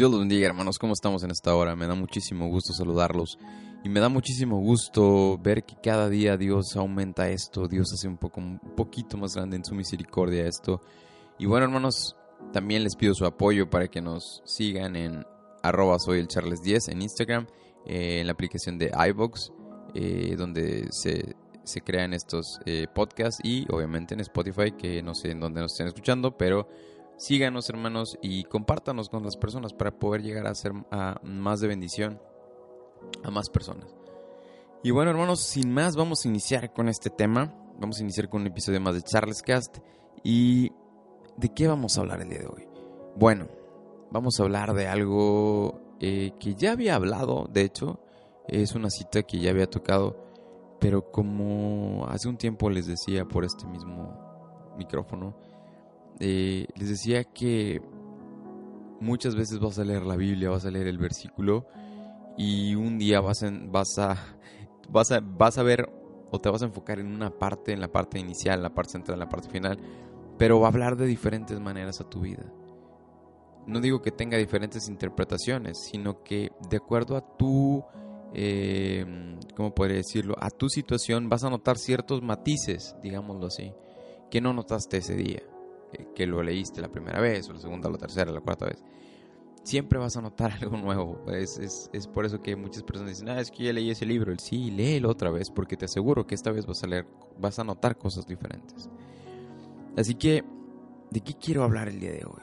Dios 0.00 0.10
los 0.10 0.20
bendiga, 0.20 0.46
hermanos. 0.46 0.78
¿Cómo 0.78 0.94
estamos 0.94 1.22
en 1.24 1.30
esta 1.30 1.54
hora? 1.54 1.76
Me 1.76 1.86
da 1.86 1.94
muchísimo 1.94 2.48
gusto 2.48 2.72
saludarlos. 2.72 3.36
Y 3.84 3.90
me 3.90 4.00
da 4.00 4.08
muchísimo 4.08 4.58
gusto 4.58 5.36
ver 5.36 5.62
que 5.62 5.76
cada 5.76 6.08
día 6.08 6.38
Dios 6.38 6.74
aumenta 6.74 7.28
esto. 7.28 7.68
Dios 7.68 7.92
hace 7.92 8.08
un, 8.08 8.16
poco, 8.16 8.40
un 8.40 8.58
poquito 8.74 9.18
más 9.18 9.34
grande 9.34 9.56
en 9.56 9.64
su 9.66 9.74
misericordia 9.74 10.46
esto. 10.46 10.80
Y 11.38 11.44
bueno, 11.44 11.66
hermanos, 11.66 12.16
también 12.50 12.82
les 12.82 12.96
pido 12.96 13.12
su 13.12 13.26
apoyo 13.26 13.68
para 13.68 13.88
que 13.88 14.00
nos 14.00 14.40
sigan 14.46 14.96
en 14.96 15.22
arroba 15.62 15.98
soy 15.98 16.20
el 16.20 16.28
Charles 16.28 16.62
10 16.62 16.88
en 16.88 17.02
Instagram, 17.02 17.46
eh, 17.84 18.20
en 18.20 18.26
la 18.26 18.32
aplicación 18.32 18.78
de 18.78 18.90
iVox, 19.10 19.52
eh, 19.92 20.34
donde 20.34 20.88
se, 20.92 21.36
se, 21.62 21.82
crean 21.82 22.14
estos 22.14 22.58
eh, 22.64 22.86
podcasts 22.94 23.42
y 23.44 23.66
obviamente 23.70 24.14
en 24.14 24.20
Spotify, 24.20 24.72
que 24.72 25.02
no 25.02 25.14
sé 25.14 25.32
en 25.32 25.40
dónde 25.40 25.60
nos 25.60 25.72
estén 25.72 25.88
escuchando, 25.88 26.38
pero 26.38 26.68
síganos 27.20 27.68
hermanos 27.68 28.18
y 28.22 28.44
compártanos 28.44 29.10
con 29.10 29.22
las 29.22 29.36
personas 29.36 29.74
para 29.74 29.90
poder 29.90 30.22
llegar 30.22 30.46
a 30.46 30.54
ser 30.54 30.72
a 30.90 31.20
más 31.22 31.60
de 31.60 31.68
bendición 31.68 32.18
a 33.22 33.30
más 33.30 33.50
personas. 33.50 33.94
Y 34.82 34.90
bueno 34.90 35.10
hermanos, 35.10 35.40
sin 35.40 35.70
más 35.70 35.96
vamos 35.96 36.24
a 36.24 36.28
iniciar 36.28 36.72
con 36.72 36.88
este 36.88 37.10
tema. 37.10 37.54
Vamos 37.78 37.98
a 37.98 38.02
iniciar 38.02 38.30
con 38.30 38.40
un 38.40 38.46
episodio 38.46 38.80
más 38.80 38.94
de 38.94 39.02
Charles 39.02 39.42
Cast. 39.42 39.78
¿Y 40.24 40.72
de 41.36 41.50
qué 41.54 41.68
vamos 41.68 41.98
a 41.98 42.00
hablar 42.00 42.22
el 42.22 42.30
día 42.30 42.38
de 42.38 42.46
hoy? 42.46 42.66
Bueno, 43.16 43.48
vamos 44.10 44.40
a 44.40 44.44
hablar 44.44 44.72
de 44.72 44.88
algo 44.88 45.78
eh, 46.00 46.32
que 46.40 46.54
ya 46.54 46.72
había 46.72 46.94
hablado, 46.94 47.48
de 47.52 47.62
hecho, 47.62 48.00
es 48.48 48.74
una 48.74 48.88
cita 48.88 49.24
que 49.24 49.38
ya 49.38 49.50
había 49.50 49.68
tocado, 49.68 50.16
pero 50.80 51.10
como 51.10 52.06
hace 52.08 52.28
un 52.28 52.38
tiempo 52.38 52.70
les 52.70 52.86
decía 52.86 53.26
por 53.26 53.44
este 53.44 53.66
mismo 53.66 54.74
micrófono, 54.78 55.36
eh, 56.20 56.66
les 56.76 56.88
decía 56.90 57.24
que 57.24 57.80
muchas 59.00 59.34
veces 59.34 59.58
vas 59.58 59.78
a 59.78 59.84
leer 59.84 60.02
la 60.02 60.16
Biblia, 60.16 60.50
vas 60.50 60.66
a 60.66 60.70
leer 60.70 60.86
el 60.86 60.98
versículo 60.98 61.66
y 62.36 62.74
un 62.74 62.98
día 62.98 63.20
vas, 63.20 63.44
vas, 63.70 63.98
a, 63.98 64.16
vas, 64.88 65.10
a, 65.10 65.20
vas 65.20 65.58
a 65.58 65.62
ver 65.62 65.90
o 66.30 66.38
te 66.38 66.50
vas 66.50 66.62
a 66.62 66.66
enfocar 66.66 67.00
en 67.00 67.06
una 67.06 67.30
parte, 67.30 67.72
en 67.72 67.80
la 67.80 67.88
parte 67.88 68.18
inicial, 68.18 68.58
en 68.58 68.62
la 68.62 68.74
parte 68.74 68.92
central, 68.92 69.16
en 69.16 69.20
la 69.20 69.28
parte 69.28 69.48
final, 69.48 69.78
pero 70.38 70.60
va 70.60 70.68
a 70.68 70.70
hablar 70.70 70.96
de 70.96 71.06
diferentes 71.06 71.58
maneras 71.58 72.00
a 72.00 72.08
tu 72.08 72.20
vida. 72.20 72.44
No 73.66 73.80
digo 73.80 74.00
que 74.00 74.10
tenga 74.10 74.36
diferentes 74.36 74.88
interpretaciones, 74.88 75.78
sino 75.90 76.22
que 76.22 76.50
de 76.68 76.76
acuerdo 76.76 77.16
a 77.16 77.36
tu, 77.36 77.84
eh, 78.34 79.36
¿cómo 79.56 79.74
podría 79.74 79.96
decirlo? 79.96 80.34
A 80.38 80.50
tu 80.50 80.68
situación 80.68 81.28
vas 81.28 81.44
a 81.44 81.50
notar 81.50 81.78
ciertos 81.78 82.22
matices, 82.22 82.94
digámoslo 83.02 83.46
así, 83.46 83.72
que 84.30 84.40
no 84.40 84.52
notaste 84.52 84.98
ese 84.98 85.14
día. 85.14 85.42
Eh, 85.92 86.08
que 86.14 86.26
lo 86.26 86.42
leíste 86.42 86.80
la 86.80 86.90
primera 86.90 87.20
vez, 87.20 87.48
o 87.48 87.52
la 87.52 87.60
segunda, 87.60 87.88
o 87.88 87.92
la 87.92 87.98
tercera, 87.98 88.30
o 88.30 88.34
la 88.34 88.40
cuarta 88.40 88.66
vez, 88.66 88.82
siempre 89.62 89.98
vas 89.98 90.16
a 90.16 90.20
notar 90.20 90.52
algo 90.60 90.76
nuevo. 90.76 91.24
Es, 91.28 91.58
es, 91.58 91.90
es, 91.92 92.06
por 92.06 92.24
eso 92.24 92.40
que 92.40 92.56
muchas 92.56 92.82
personas 92.82 93.10
dicen, 93.10 93.28
ah, 93.28 93.40
es 93.40 93.50
que 93.50 93.64
ya 93.64 93.72
leí 93.72 93.90
ese 93.90 94.06
libro. 94.06 94.34
Sí, 94.38 94.70
léelo 94.70 95.10
otra 95.10 95.30
vez, 95.30 95.50
porque 95.50 95.76
te 95.76 95.86
aseguro 95.86 96.26
que 96.26 96.34
esta 96.34 96.50
vez 96.50 96.66
vas 96.66 96.82
a 96.82 96.86
leer, 96.86 97.06
vas 97.38 97.58
a 97.58 97.64
notar 97.64 97.96
cosas 97.98 98.26
diferentes. 98.26 98.88
Así 99.96 100.14
que, 100.14 100.44
¿de 101.10 101.20
qué 101.20 101.34
quiero 101.34 101.64
hablar 101.64 101.88
el 101.88 102.00
día 102.00 102.12
de 102.12 102.24
hoy? 102.24 102.42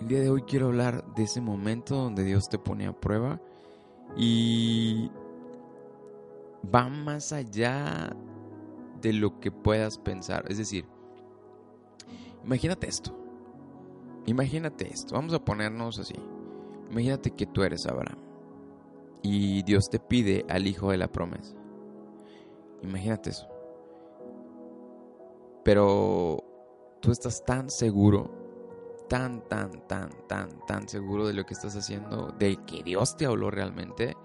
El 0.00 0.08
día 0.08 0.20
de 0.20 0.30
hoy 0.30 0.42
quiero 0.42 0.66
hablar 0.66 1.04
de 1.14 1.24
ese 1.24 1.40
momento 1.40 1.96
donde 1.96 2.22
Dios 2.24 2.48
te 2.48 2.58
pone 2.58 2.86
a 2.86 2.92
prueba 2.92 3.40
y 4.16 5.10
va 6.74 6.88
más 6.88 7.32
allá 7.32 8.16
de 9.00 9.12
lo 9.12 9.40
que 9.40 9.50
puedas 9.50 9.98
pensar. 9.98 10.44
Es 10.48 10.58
decir, 10.58 10.86
Imagínate 12.44 12.88
esto. 12.88 13.14
Imagínate 14.26 14.92
esto. 14.92 15.14
Vamos 15.14 15.34
a 15.34 15.44
ponernos 15.44 15.98
así. 15.98 16.16
Imagínate 16.90 17.30
que 17.30 17.46
tú 17.46 17.62
eres 17.62 17.86
Abraham 17.86 18.28
y 19.22 19.62
Dios 19.62 19.90
te 19.90 19.98
pide 19.98 20.44
al 20.48 20.66
hijo 20.66 20.90
de 20.90 20.98
la 20.98 21.08
promesa. 21.08 21.54
Imagínate 22.82 23.30
eso. 23.30 23.48
Pero 25.64 26.42
tú 27.00 27.10
estás 27.10 27.44
tan 27.44 27.68
seguro, 27.68 28.30
tan, 29.08 29.42
tan, 29.48 29.86
tan, 29.86 30.10
tan, 30.26 30.48
tan 30.66 30.88
seguro 30.88 31.26
de 31.26 31.34
lo 31.34 31.44
que 31.44 31.54
estás 31.54 31.76
haciendo, 31.76 32.34
de 32.38 32.56
que 32.64 32.82
Dios 32.82 33.16
te 33.16 33.26
habló 33.26 33.50
realmente, 33.50 34.16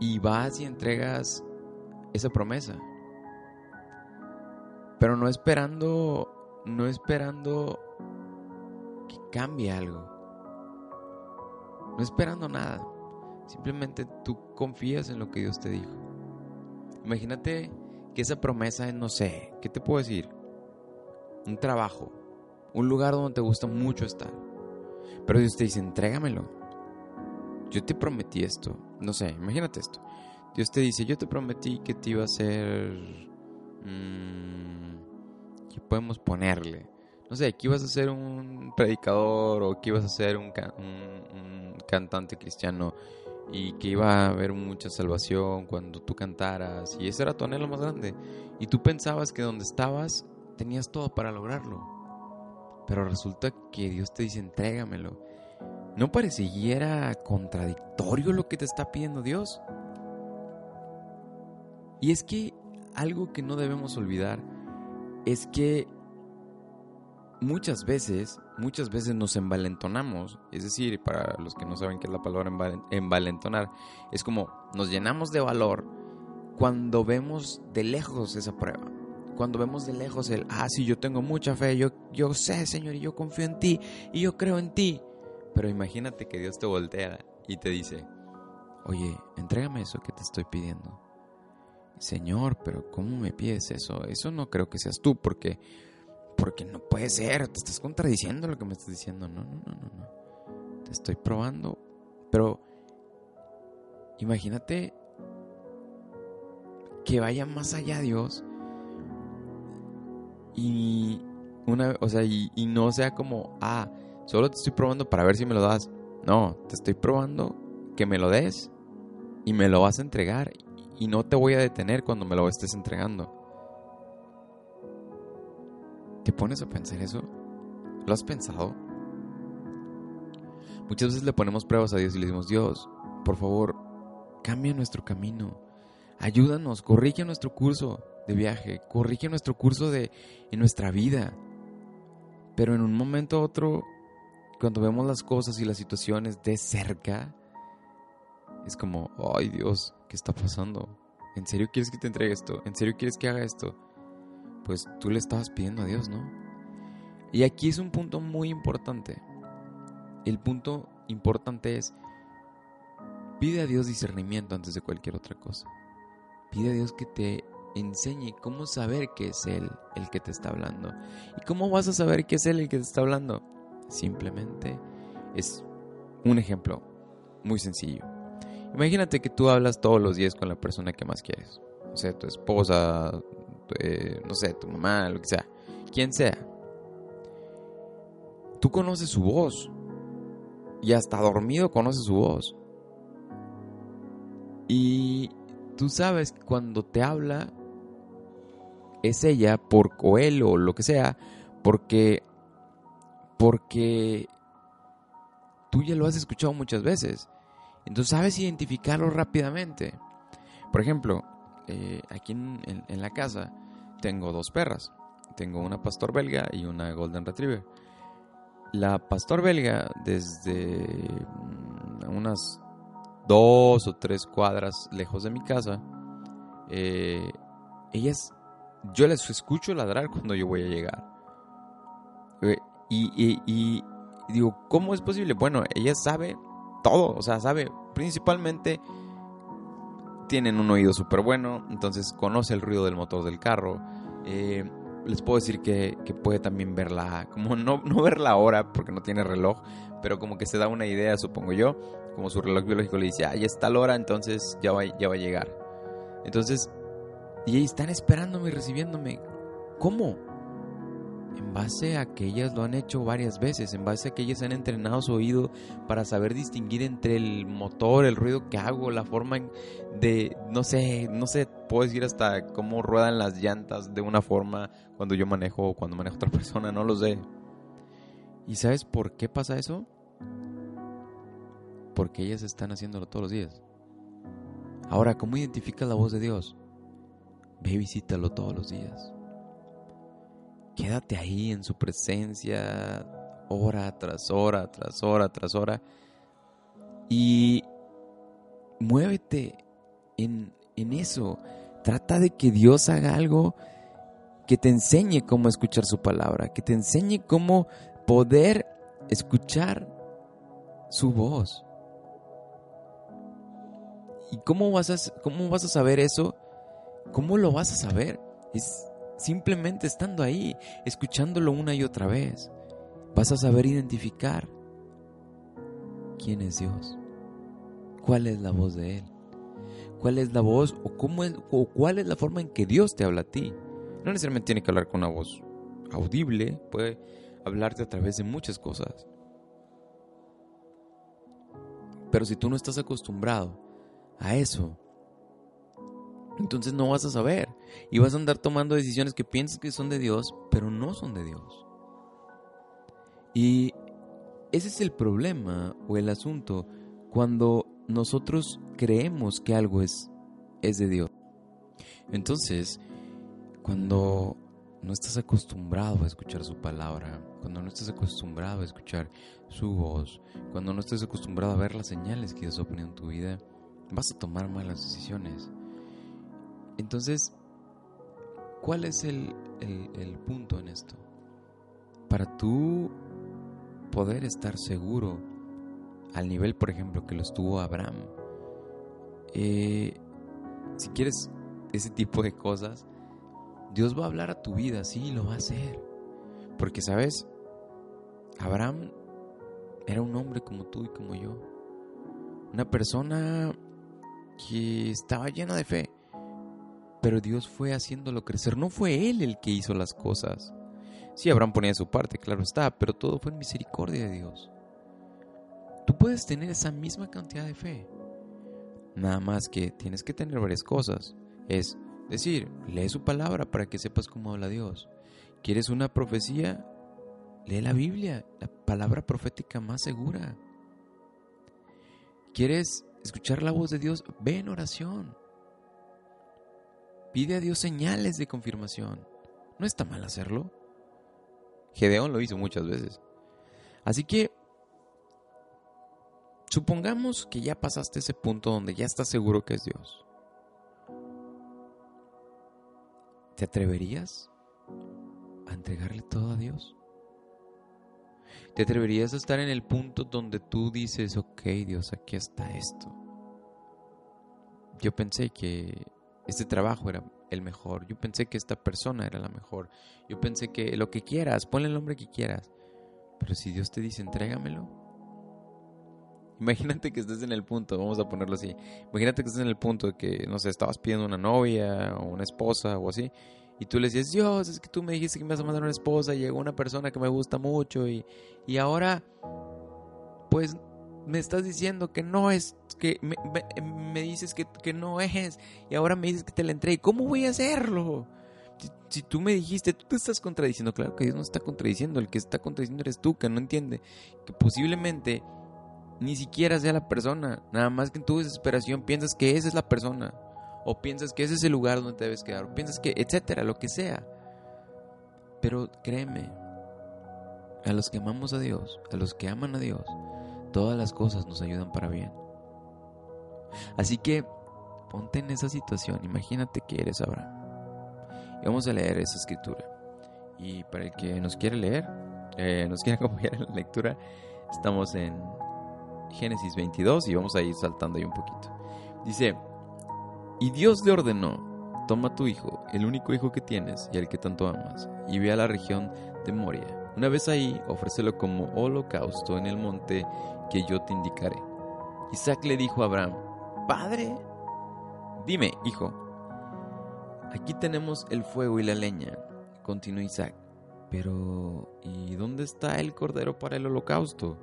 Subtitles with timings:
[0.00, 1.42] y vas y entregas
[2.12, 2.78] esa promesa.
[4.98, 7.78] Pero no esperando no esperando
[9.08, 10.04] que cambie algo.
[11.96, 12.86] No esperando nada.
[13.46, 15.90] Simplemente tú confías en lo que Dios te dijo.
[17.04, 17.70] Imagínate
[18.14, 20.28] que esa promesa es, no sé, ¿qué te puedo decir?
[21.46, 22.12] Un trabajo,
[22.74, 24.32] un lugar donde te gusta mucho estar.
[25.26, 26.44] Pero Dios te dice, entrégamelo.
[27.70, 28.76] Yo te prometí esto.
[29.00, 30.00] No sé, imagínate esto.
[30.54, 32.92] Dios te dice, yo te prometí que te iba a hacer...
[33.84, 35.07] Mmm,
[35.80, 36.88] podemos ponerle?
[37.30, 40.52] No sé, que ibas a ser un predicador o que ibas a ser un,
[41.86, 42.94] cantante cristiano
[43.50, 47.66] y que iba a haber mucha salvación cuando tú cantaras y ese era tu anhelo
[47.66, 48.14] más grande
[48.60, 50.26] y tú pensabas que donde estabas
[50.58, 55.18] tenías todo para lograrlo pero resulta que Dios te dice entrégamelo
[55.96, 59.62] ¿no pareciera contradictorio lo que te está pidiendo Dios?
[62.02, 62.52] y es que
[62.94, 64.40] algo que no debemos olvidar
[65.26, 65.86] es que
[67.40, 72.12] muchas veces, muchas veces nos envalentonamos, es decir, para los que no saben qué es
[72.12, 72.50] la palabra
[72.90, 73.70] envalentonar,
[74.12, 75.84] es como nos llenamos de valor
[76.58, 78.90] cuando vemos de lejos esa prueba.
[79.36, 82.96] Cuando vemos de lejos el, ah, sí, yo tengo mucha fe, yo, yo sé, Señor,
[82.96, 83.80] y yo confío en ti,
[84.12, 85.00] y yo creo en ti.
[85.54, 88.04] Pero imagínate que Dios te voltea y te dice,
[88.84, 91.07] oye, entrégame eso que te estoy pidiendo.
[91.98, 94.04] Señor, pero ¿cómo me pides eso?
[94.04, 95.58] Eso no creo que seas tú, porque,
[96.36, 99.28] porque no puede ser, te estás contradiciendo lo que me estás diciendo.
[99.28, 100.82] No, no, no, no, no.
[100.84, 101.78] Te estoy probando.
[102.30, 102.60] Pero
[104.18, 104.94] imagínate
[107.04, 108.44] que vaya más allá Dios
[110.54, 111.22] y
[111.66, 113.90] una, o sea, y, y no sea como, ah,
[114.26, 115.90] solo te estoy probando para ver si me lo das.
[116.26, 117.56] No, te estoy probando
[117.96, 118.70] que me lo des
[119.44, 120.52] y me lo vas a entregar
[120.98, 123.32] y no te voy a detener cuando me lo estés entregando.
[126.24, 127.22] ¿Te pones a pensar eso?
[128.06, 128.74] ¿Lo has pensado?
[130.88, 132.88] Muchas veces le ponemos pruebas a Dios y le decimos, Dios,
[133.24, 133.76] por favor,
[134.42, 135.60] cambia nuestro camino.
[136.18, 140.10] Ayúdanos, corrige nuestro curso de viaje, corrige nuestro curso de
[140.50, 141.32] en nuestra vida.
[142.56, 143.84] Pero en un momento a otro,
[144.58, 147.34] cuando vemos las cosas y las situaciones de cerca,
[148.68, 150.88] es como, ay Dios, ¿qué está pasando?
[151.36, 152.62] ¿En serio quieres que te entregue esto?
[152.64, 153.76] ¿En serio quieres que haga esto?
[154.64, 156.30] Pues tú le estabas pidiendo a Dios, ¿no?
[157.32, 159.20] Y aquí es un punto muy importante.
[160.24, 161.94] El punto importante es,
[163.40, 165.66] pide a Dios discernimiento antes de cualquier otra cosa.
[166.50, 167.44] Pide a Dios que te
[167.74, 170.92] enseñe cómo saber que es Él el que te está hablando.
[171.36, 173.42] ¿Y cómo vas a saber que es Él el que te está hablando?
[173.88, 174.78] Simplemente
[175.34, 175.64] es
[176.24, 176.82] un ejemplo
[177.44, 178.17] muy sencillo.
[178.74, 181.60] Imagínate que tú hablas todos los días con la persona que más quieres.
[181.92, 183.20] O sea, tu esposa,
[183.80, 185.46] eh, no sé, tu mamá, lo que sea.
[185.92, 186.38] Quien sea.
[188.60, 189.70] Tú conoces su voz.
[190.82, 192.54] Y hasta dormido conoces su voz.
[194.68, 195.30] Y
[195.76, 197.52] tú sabes cuando te habla
[199.02, 201.16] es ella por coel o lo que sea,
[201.62, 202.22] porque
[203.38, 204.28] porque
[205.70, 207.28] tú ya lo has escuchado muchas veces.
[207.88, 209.98] Entonces sabes identificarlo rápidamente.
[210.70, 211.24] Por ejemplo,
[211.66, 213.52] eh, aquí en, la casa
[214.00, 214.92] tengo dos perras.
[215.36, 217.64] Tengo una pastor belga y una golden retriever.
[218.72, 222.60] La pastor belga desde mm, unas
[223.26, 225.80] dos o tres cuadras lejos de mi casa,
[226.70, 227.30] eh,
[227.92, 228.34] ellas,
[228.92, 231.04] yo les escucho ladrar cuando yo voy a llegar.
[232.42, 232.58] Eh,
[232.90, 233.82] y,
[234.28, 235.32] digo, ¿cómo es posible?
[235.34, 236.36] Bueno, ella sabe
[236.88, 238.80] todo, o sea, sabe principalmente
[240.28, 243.80] tienen un oído súper bueno, entonces conoce el ruido del motor del carro.
[244.26, 244.70] Eh,
[245.06, 249.02] les puedo decir que, puede también verla, como no, no ver la hora porque no
[249.02, 249.62] tiene reloj,
[250.02, 251.76] pero como que se da una idea, supongo yo,
[252.14, 255.08] como su reloj biológico le dice, ah, ya está la hora, entonces ya va, ya
[255.08, 255.48] va a llegar.
[256.24, 256.70] Entonces,
[257.46, 259.20] y están esperándome y recibiéndome.
[259.78, 260.16] ¿Cómo?
[261.36, 264.42] En base a que ellas lo han hecho varias veces, en base a que ellas
[264.42, 265.50] han entrenado su oído
[265.86, 269.40] para saber distinguir entre el motor, el ruido que hago, la forma
[270.00, 274.70] de, no sé, no sé, puedo decir hasta cómo ruedan las llantas de una forma
[274.96, 277.18] cuando yo manejo o cuando manejo otra persona, no lo sé.
[278.46, 279.86] ¿Y sabes por qué pasa eso?
[281.94, 283.62] Porque ellas están haciéndolo todos los días.
[284.88, 286.56] Ahora, ¿cómo identificas la voz de Dios?
[287.60, 289.12] Ve y todos los días.
[290.78, 293.04] Quédate ahí en su presencia,
[293.48, 295.82] hora tras hora, tras hora, tras hora.
[297.08, 297.64] Y
[298.78, 299.58] muévete
[300.16, 301.40] en, en eso.
[301.82, 303.56] Trata de que Dios haga algo
[304.46, 307.66] que te enseñe cómo escuchar su palabra, que te enseñe cómo
[308.06, 308.64] poder
[309.10, 309.88] escuchar
[310.90, 311.64] su voz.
[314.30, 316.36] ¿Y cómo vas a, cómo vas a saber eso?
[317.10, 318.20] ¿Cómo lo vas a saber?
[318.54, 318.87] Es
[319.18, 320.56] simplemente estando ahí,
[320.86, 322.50] escuchándolo una y otra vez,
[323.14, 324.48] vas a saber identificar
[326.18, 326.96] quién es Dios,
[328.02, 329.04] cuál es la voz de Él,
[330.00, 332.94] cuál es la voz o, cómo es, o cuál es la forma en que Dios
[332.94, 333.52] te habla a ti.
[334.04, 335.42] No necesariamente tiene que hablar con una voz
[335.92, 336.98] audible, puede
[337.44, 339.06] hablarte a través de muchas cosas.
[342.10, 343.60] Pero si tú no estás acostumbrado
[344.18, 344.78] a eso,
[346.38, 347.48] entonces no vas a saber.
[347.90, 351.14] Y vas a andar tomando decisiones que piensas que son de Dios, pero no son
[351.14, 351.66] de Dios.
[353.34, 353.72] Y
[354.52, 356.66] ese es el problema o el asunto
[357.10, 360.10] cuando nosotros creemos que algo es,
[360.62, 361.10] es de Dios.
[362.10, 362.80] Entonces,
[363.62, 364.36] cuando
[364.82, 369.10] no estás acostumbrado a escuchar su palabra, cuando no estás acostumbrado a escuchar
[369.48, 370.20] su voz,
[370.52, 373.38] cuando no estás acostumbrado a ver las señales que Dios ha ponido en tu vida,
[373.90, 375.50] vas a tomar malas decisiones.
[376.78, 377.34] Entonces,
[378.62, 379.34] ¿cuál es el,
[380.26, 380.94] punto en esto?
[382.08, 382.90] Para tú
[383.90, 385.18] poder estar seguro
[386.14, 387.96] al nivel, por ejemplo, que lo estuvo Abraham,
[389.34, 389.94] eh,
[390.76, 391.30] si quieres
[391.72, 392.86] ese tipo de cosas,
[393.74, 395.78] Dios va a hablar a tu vida, sí, lo va a hacer.
[396.58, 397.26] Porque, ¿sabes?
[398.38, 398.90] Abraham
[399.86, 401.36] era un hombre como tú y como yo.
[402.52, 403.52] Una persona
[404.48, 405.90] que estaba llena de fe.
[407.00, 408.56] Pero Dios fue haciéndolo crecer.
[408.56, 410.52] No fue Él el que hizo las cosas.
[411.14, 414.50] Sí, Abraham ponía su parte, claro está, pero todo fue en misericordia de Dios.
[415.86, 417.88] Tú puedes tener esa misma cantidad de fe.
[418.94, 421.16] Nada más que tienes que tener varias cosas.
[421.48, 421.76] Es
[422.08, 424.88] decir, lee su palabra para que sepas cómo habla Dios.
[425.42, 426.64] ¿Quieres una profecía?
[427.46, 430.36] Lee la Biblia, la palabra profética más segura.
[432.34, 434.04] ¿Quieres escuchar la voz de Dios?
[434.20, 435.16] Ve en oración.
[437.12, 439.06] Pide a Dios señales de confirmación.
[439.58, 440.50] No está mal hacerlo.
[441.74, 443.00] Gedeón lo hizo muchas veces.
[443.84, 444.30] Así que,
[446.50, 450.04] supongamos que ya pasaste ese punto donde ya estás seguro que es Dios.
[453.36, 454.30] ¿Te atreverías
[455.46, 456.74] a entregarle todo a Dios?
[458.54, 462.92] ¿Te atreverías a estar en el punto donde tú dices, ok Dios, aquí está esto?
[464.80, 465.86] Yo pensé que
[466.28, 469.70] este trabajo era el mejor, yo pensé que esta persona era la mejor,
[470.08, 472.50] yo pensé que lo que quieras, ponle el nombre que quieras,
[473.18, 474.68] pero si Dios te dice, entrégamelo.
[476.38, 478.54] Imagínate que estés en el punto, vamos a ponerlo así.
[478.90, 482.04] Imagínate que estés en el punto de que, no sé, estabas pidiendo una novia o
[482.04, 483.10] una esposa o así.
[483.58, 485.62] Y tú le decías, Dios, es que tú me dijiste que me vas a mandar
[485.62, 488.04] una esposa y llegó una persona que me gusta mucho y,
[488.46, 489.02] y ahora,
[490.30, 490.56] pues
[491.08, 493.16] me estás diciendo que no es, que me,
[493.62, 495.38] me, dices que, que, no es
[495.70, 496.78] y ahora me dices que te la entregue.
[496.78, 498.06] ¿Cómo voy a hacerlo?
[498.88, 500.72] Si, tú me dijiste, tú te estás contradiciendo.
[500.72, 503.80] Claro que Dios no está contradiciendo, el que está contradiciendo eres tú, que no entiende
[504.26, 505.22] que posiblemente
[506.00, 509.54] ni siquiera sea la persona, nada más que en tu desesperación piensas que esa es
[509.54, 510.14] la persona
[510.64, 513.42] o piensas que ese es el lugar donde te debes quedar, o piensas que, etcétera,
[513.42, 514.06] lo que sea.
[515.40, 516.30] Pero créeme,
[517.64, 519.84] a los que amamos a Dios, a los que aman a Dios,
[520.52, 522.12] todas las cosas nos ayudan para bien.
[523.76, 524.24] Así que
[524.90, 527.38] ponte en esa situación, imagínate que eres Abraham.
[528.42, 529.64] Y vamos a leer esa escritura.
[530.38, 531.86] Y para el que nos quiere leer,
[532.36, 533.96] eh, nos quiere acompañar en la lectura,
[534.50, 535.14] estamos en
[536.10, 538.50] Génesis 22 y vamos a ir saltando ahí un poquito.
[539.04, 539.36] Dice,
[540.40, 544.18] y Dios le ordenó, toma tu hijo, el único hijo que tienes y al que
[544.18, 545.92] tanto amas, y ve a la región
[546.24, 546.87] de Moria.
[546.98, 550.04] Una vez ahí, ofrécelo como holocausto en el monte
[550.50, 551.40] que yo te indicaré.
[552.10, 553.14] Isaac le dijo a Abraham,
[553.68, 554.12] Padre,
[555.24, 555.94] dime, hijo,
[557.32, 559.16] aquí tenemos el fuego y la leña,
[559.62, 560.34] continuó Isaac,
[560.90, 564.36] pero ¿y dónde está el cordero para el holocausto?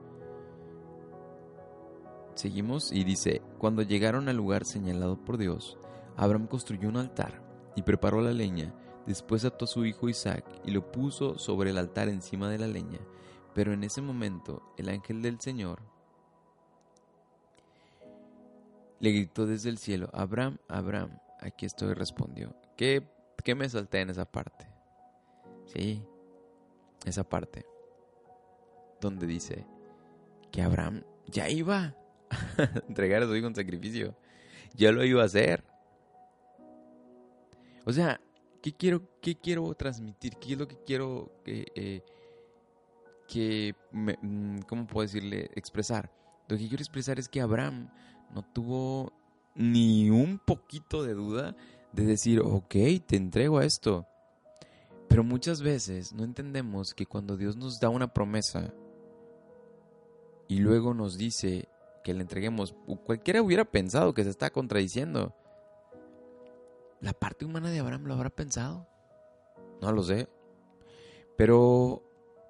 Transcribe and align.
Seguimos 2.36 2.94
y 2.94 3.04
dice, 3.04 3.42
cuando 3.58 3.82
llegaron 3.82 4.30
al 4.30 4.38
lugar 4.38 4.64
señalado 4.64 5.18
por 5.18 5.36
Dios, 5.36 5.78
Abraham 6.16 6.48
construyó 6.48 6.88
un 6.88 6.96
altar 6.96 7.42
y 7.76 7.82
preparó 7.82 8.22
la 8.22 8.32
leña, 8.32 8.74
después 9.06 9.46
ató 9.46 9.66
a 9.66 9.68
su 9.68 9.86
hijo 9.86 10.10
Isaac 10.10 10.46
y 10.66 10.72
lo 10.72 10.92
puso 10.92 11.38
sobre 11.38 11.70
el 11.70 11.78
altar 11.78 12.10
encima 12.10 12.50
de 12.50 12.60
la 12.60 12.68
leña, 12.68 13.00
pero 13.54 13.74
en 13.74 13.84
ese 13.84 14.02
momento 14.02 14.74
el 14.78 14.90
ángel 14.90 15.22
del 15.22 15.40
Señor 15.40 15.82
le 19.00 19.12
gritó 19.12 19.46
desde 19.46 19.70
el 19.70 19.78
cielo, 19.78 20.10
Abraham, 20.14 20.58
Abraham, 20.68 21.18
aquí 21.40 21.66
estoy, 21.66 21.94
respondió. 21.94 22.56
¿Qué, 22.76 23.08
qué 23.44 23.54
me 23.56 23.70
salté 23.70 24.02
en 24.02 24.10
esa 24.10 24.26
parte? 24.26 24.68
Sí, 25.66 26.04
esa 27.06 27.24
parte, 27.24 27.66
donde 29.02 29.28
dice 29.28 29.66
que 30.52 30.62
Abraham 30.62 31.04
ya 31.28 31.50
iba 31.50 31.96
a 32.30 32.86
entregar 32.88 33.24
a 33.24 33.28
su 33.28 33.36
hijo 33.36 33.48
en 33.48 33.56
sacrificio, 33.56 34.16
ya 34.74 34.92
lo 34.92 35.04
iba 35.04 35.22
a 35.22 35.26
hacer. 35.26 35.64
O 37.86 37.94
sea, 37.94 38.20
¿qué 38.66 38.74
quiero, 38.74 39.04
qué 39.22 39.36
quiero 39.36 39.72
transmitir? 39.76 40.38
¿Qué 40.38 40.54
es 40.54 40.58
lo 40.58 40.68
que 40.68 40.78
quiero 40.84 41.32
que, 41.44 41.68
eh, 41.76 43.74
mm, 43.92 44.62
¿cómo 44.68 44.88
puedo 44.88 45.06
decirle? 45.06 45.52
Expresar. 45.54 46.12
Lo 46.48 46.58
que 46.58 46.68
quiero 46.68 46.82
expresar 46.82 47.20
es 47.20 47.30
que 47.30 47.42
Abraham 47.42 47.92
no 48.34 48.42
tuvo 48.42 49.14
ni 49.54 50.10
un 50.10 50.40
poquito 50.40 51.04
de 51.04 51.14
duda 51.14 51.56
de 51.94 52.06
decir, 52.06 52.40
ok, 52.40 52.74
te 53.06 53.18
entrego 53.18 53.60
a 53.60 53.66
esto. 53.66 54.08
Pero 55.10 55.24
muchas 55.24 55.62
veces 55.62 56.12
no 56.12 56.24
entendemos 56.24 56.96
que 56.96 57.06
cuando 57.06 57.38
Dios 57.38 57.56
nos 57.58 57.80
da 57.80 57.90
una 57.90 58.12
promesa 58.16 58.74
y 60.48 60.58
luego 60.58 60.96
nos 60.96 61.20
dice 61.20 61.70
que 62.04 62.16
le 62.16 62.22
entreguemos, 62.22 62.74
cualquiera 63.06 63.44
hubiera 63.44 63.64
pensado 63.64 64.16
que 64.16 64.24
se 64.24 64.32
está 64.32 64.50
contradiciendo. 64.50 65.36
¿La 67.02 67.14
parte 67.14 67.46
humana 67.46 67.70
de 67.70 67.80
Abraham 67.80 68.06
lo 68.06 68.14
habrá 68.14 68.30
pensado? 68.30 68.88
No 69.82 69.92
lo 69.92 70.04
sé. 70.04 70.28
Pero 71.38 72.04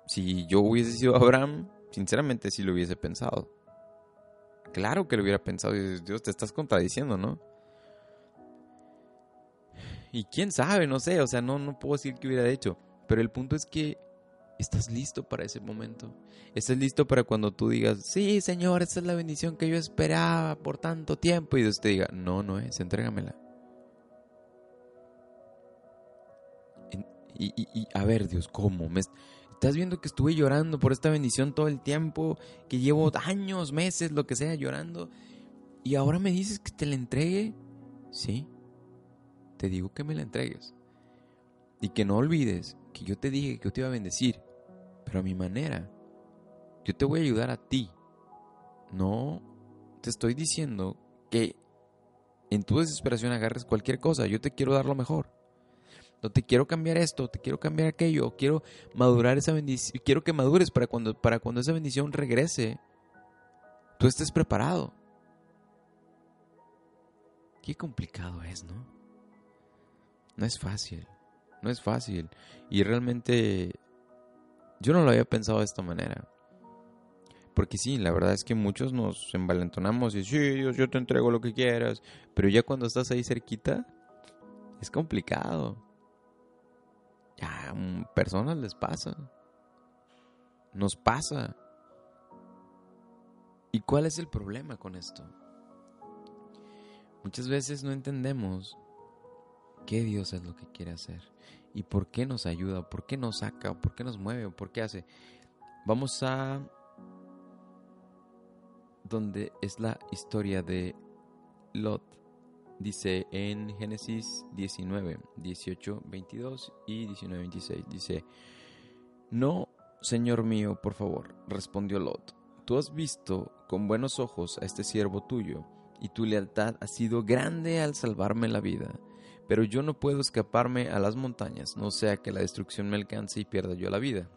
si 0.08 0.46
yo 0.48 0.62
hubiese 0.62 0.92
sido 0.92 1.16
Abraham, 1.16 1.70
sinceramente 1.92 2.52
sí 2.52 2.64
lo 2.64 2.74
hubiese 2.74 2.96
pensado. 2.96 3.50
Claro 4.74 5.08
que 5.08 5.18
lo 5.18 5.24
hubiera 5.24 5.44
pensado. 5.44 5.74
Dios, 5.74 6.22
te 6.22 6.32
estás 6.32 6.52
contradiciendo, 6.52 7.18
¿no? 7.18 7.40
Y 10.12 10.26
quién 10.26 10.52
sabe, 10.52 10.88
no 10.88 11.00
sé, 11.00 11.22
o 11.22 11.28
sea, 11.28 11.42
no, 11.42 11.60
no 11.60 11.78
puedo 11.78 11.96
decir 11.96 12.16
qué 12.16 12.28
hubiera 12.28 12.48
hecho. 12.48 12.78
Pero 13.08 13.22
el 13.22 13.30
punto 13.30 13.56
es 13.56 13.66
que 13.66 13.98
estás 14.60 14.90
listo 14.90 15.24
para 15.24 15.44
ese 15.44 15.60
momento. 15.60 16.14
Estás 16.54 16.78
listo 16.78 17.06
para 17.06 17.24
cuando 17.24 17.52
tú 17.52 17.70
digas, 17.70 18.00
sí, 18.04 18.40
Señor, 18.42 18.82
esta 18.82 19.00
es 19.00 19.06
la 19.06 19.16
bendición 19.16 19.58
que 19.58 19.68
yo 19.68 19.76
esperaba 19.76 20.56
por 20.56 20.78
tanto 20.78 21.18
tiempo. 21.18 21.58
Y 21.58 21.64
Dios 21.64 21.80
te 21.80 21.90
diga, 21.90 22.08
no, 22.14 22.44
no 22.44 22.60
es, 22.60 22.80
entrégamela. 22.80 23.36
Y, 27.38 27.88
a 27.94 28.06
ver, 28.06 28.28
Dios, 28.28 28.48
¿cómo? 28.48 28.90
¿Me 28.90 29.02
estás 29.02 29.76
viendo 29.76 30.00
que 30.00 30.08
estuve 30.08 30.36
llorando 30.36 30.80
por 30.80 30.92
esta 30.92 31.10
bendición 31.10 31.54
todo 31.54 31.68
el 31.68 31.82
tiempo? 31.82 32.38
Que 32.70 32.80
llevo 32.80 33.12
años, 33.24 33.72
meses, 33.72 34.12
lo 34.12 34.26
que 34.26 34.36
sea, 34.36 34.56
llorando. 34.56 35.10
Y 35.84 35.96
ahora 35.96 36.20
me 36.20 36.32
dices 36.32 36.60
que 36.60 36.72
te 36.72 36.86
la 36.86 36.96
entregue. 36.96 37.54
Sí, 38.12 38.48
te 39.58 39.70
digo 39.70 39.94
que 39.94 40.04
me 40.04 40.16
la 40.16 40.22
entregues. 40.22 40.74
Y 41.82 41.90
que 41.90 42.06
no 42.06 42.18
olvides 42.18 42.78
que 42.94 43.04
yo 43.04 43.18
te 43.18 43.30
dije 43.30 43.60
que 43.60 43.66
yo 43.66 43.74
te 43.74 43.82
iba 43.82 43.90
a 43.90 43.92
bendecir, 43.92 44.42
pero 45.04 45.20
a 45.20 45.24
mi 45.24 45.36
manera. 45.36 45.92
Yo 46.86 46.96
te 46.96 47.06
voy 47.06 47.20
a 47.20 47.24
ayudar 47.24 47.50
a 47.50 47.58
ti. 47.58 47.90
No 48.94 49.42
te 50.02 50.10
estoy 50.10 50.34
diciendo 50.34 50.96
que 51.30 51.56
en 52.50 52.64
tu 52.64 52.80
desesperación 52.80 53.34
agarres 53.34 53.66
cualquier 53.66 54.00
cosa. 54.00 54.28
Yo 54.28 54.40
te 54.40 54.52
quiero 54.52 54.74
dar 54.74 54.86
lo 54.86 54.96
mejor 54.96 55.35
no 56.22 56.30
te 56.32 56.44
quiero 56.44 56.68
cambiar 56.68 56.98
esto, 56.98 57.28
te 57.28 57.40
quiero 57.40 57.60
cambiar 57.60 57.90
aquello, 57.90 58.36
quiero 58.36 58.64
madurar 58.94 59.38
esa 59.38 59.54
bendición, 59.54 60.02
quiero 60.04 60.24
que 60.24 60.34
madures 60.34 60.72
para 60.72 60.88
cuando, 60.88 61.14
para 61.14 61.40
cuando 61.40 61.62
esa 61.62 61.74
bendición 61.74 62.12
regrese, 62.12 62.80
tú 64.00 64.08
estés 64.08 64.32
preparado. 64.32 64.94
Qué 67.62 67.76
complicado 67.76 68.44
es, 68.44 68.64
¿no? 68.64 68.86
No 70.36 70.46
es 70.46 70.60
fácil, 70.60 71.08
no 71.62 71.70
es 71.70 71.82
fácil. 71.82 72.30
Y 72.70 72.84
realmente 72.84 73.72
yo 74.80 74.94
no 74.94 75.04
lo 75.04 75.10
había 75.10 75.26
pensado 75.26 75.60
de 75.60 75.66
esta 75.66 75.82
manera. 75.82 76.28
Porque 77.54 77.78
sí, 77.78 77.98
la 77.98 78.12
verdad 78.12 78.34
es 78.34 78.44
que 78.44 78.54
muchos 78.54 78.92
nos 78.92 79.34
envalentonamos 79.34 80.14
y 80.14 80.26
sí, 80.26 80.38
Dios, 80.38 80.76
yo 80.76 80.90
te 80.90 80.98
entrego 80.98 81.32
lo 81.32 81.40
que 81.40 81.54
quieras. 81.54 82.04
Pero 82.34 82.50
ya 82.50 82.64
cuando 82.64 82.86
estás 82.86 83.12
ahí 83.12 83.24
cerquita, 83.24 83.88
es 84.82 84.92
complicado. 84.92 85.85
Ya, 87.38 87.74
mm, 87.74 88.06
personas 88.14 88.58
les 88.58 88.74
pasa. 88.74 89.16
Nos 90.74 90.96
pasa. 90.96 91.56
¿Y 93.72 93.82
cuál 93.82 94.06
es 94.06 94.20
el 94.20 94.28
problema 94.28 94.78
con 94.78 94.96
esto? 94.96 95.24
Muchas 97.24 97.50
veces 97.50 97.84
no 97.84 97.92
entendemos 97.92 98.78
qué 99.86 100.02
Dios 100.04 100.34
es 100.34 100.44
lo 100.44 100.56
que 100.56 100.68
quiere 100.68 100.92
hacer 100.92 101.22
y 101.74 101.84
por 101.84 102.08
qué 102.08 102.26
nos 102.26 102.46
ayuda, 102.46 102.90
por 102.90 103.06
qué 103.06 103.18
nos 103.18 103.40
saca, 103.40 103.74
por 103.74 103.96
qué 103.96 104.04
nos 104.04 104.18
mueve, 104.18 104.50
por 104.50 104.72
qué 104.72 104.82
hace. 104.82 105.06
Vamos 105.86 106.24
a 106.24 106.62
donde 109.04 109.52
es 109.62 109.80
la 109.80 110.00
historia 110.12 110.64
de 110.64 110.96
Lot 111.74 112.02
dice 112.80 113.28
en 113.32 113.76
Génesis 113.78 114.46
19, 114.54 115.20
18, 115.38 116.02
22 116.06 116.74
y 116.88 117.06
19, 117.06 117.40
26, 117.40 117.86
dice, 117.90 118.26
no 119.32 119.70
señor 120.02 120.44
mío, 120.44 120.80
por 120.82 120.94
favor, 120.94 121.36
respondió 121.48 122.00
Lot. 122.00 122.36
Tú 122.66 122.78
has 122.78 122.94
visto 122.94 123.52
con 123.68 123.88
buenos 123.88 124.20
ojos 124.20 124.58
a 124.62 124.66
este 124.66 124.84
siervo 124.84 125.24
tuyo, 125.24 125.66
y 126.00 126.10
tu 126.10 126.26
lealtad 126.26 126.76
ha 126.80 126.88
sido 126.88 127.24
grande 127.24 127.82
al 127.82 127.96
salvarme 127.96 128.48
la 128.48 128.60
vida. 128.60 129.00
Pero 129.48 129.64
yo 129.64 129.82
no 129.84 130.00
puedo 130.00 130.22
escaparme 130.22 130.90
a 130.90 131.00
las 131.00 131.16
montañas, 131.16 131.78
no 131.78 131.92
sea 131.92 132.18
que 132.18 132.32
la 132.32 132.42
destrucción 132.42 132.90
me 132.90 132.98
alcance 132.98 133.40
y 133.40 133.46
pierda 133.46 133.76
yo 133.76 133.90
la 133.90 134.00
vida. 134.00 134.30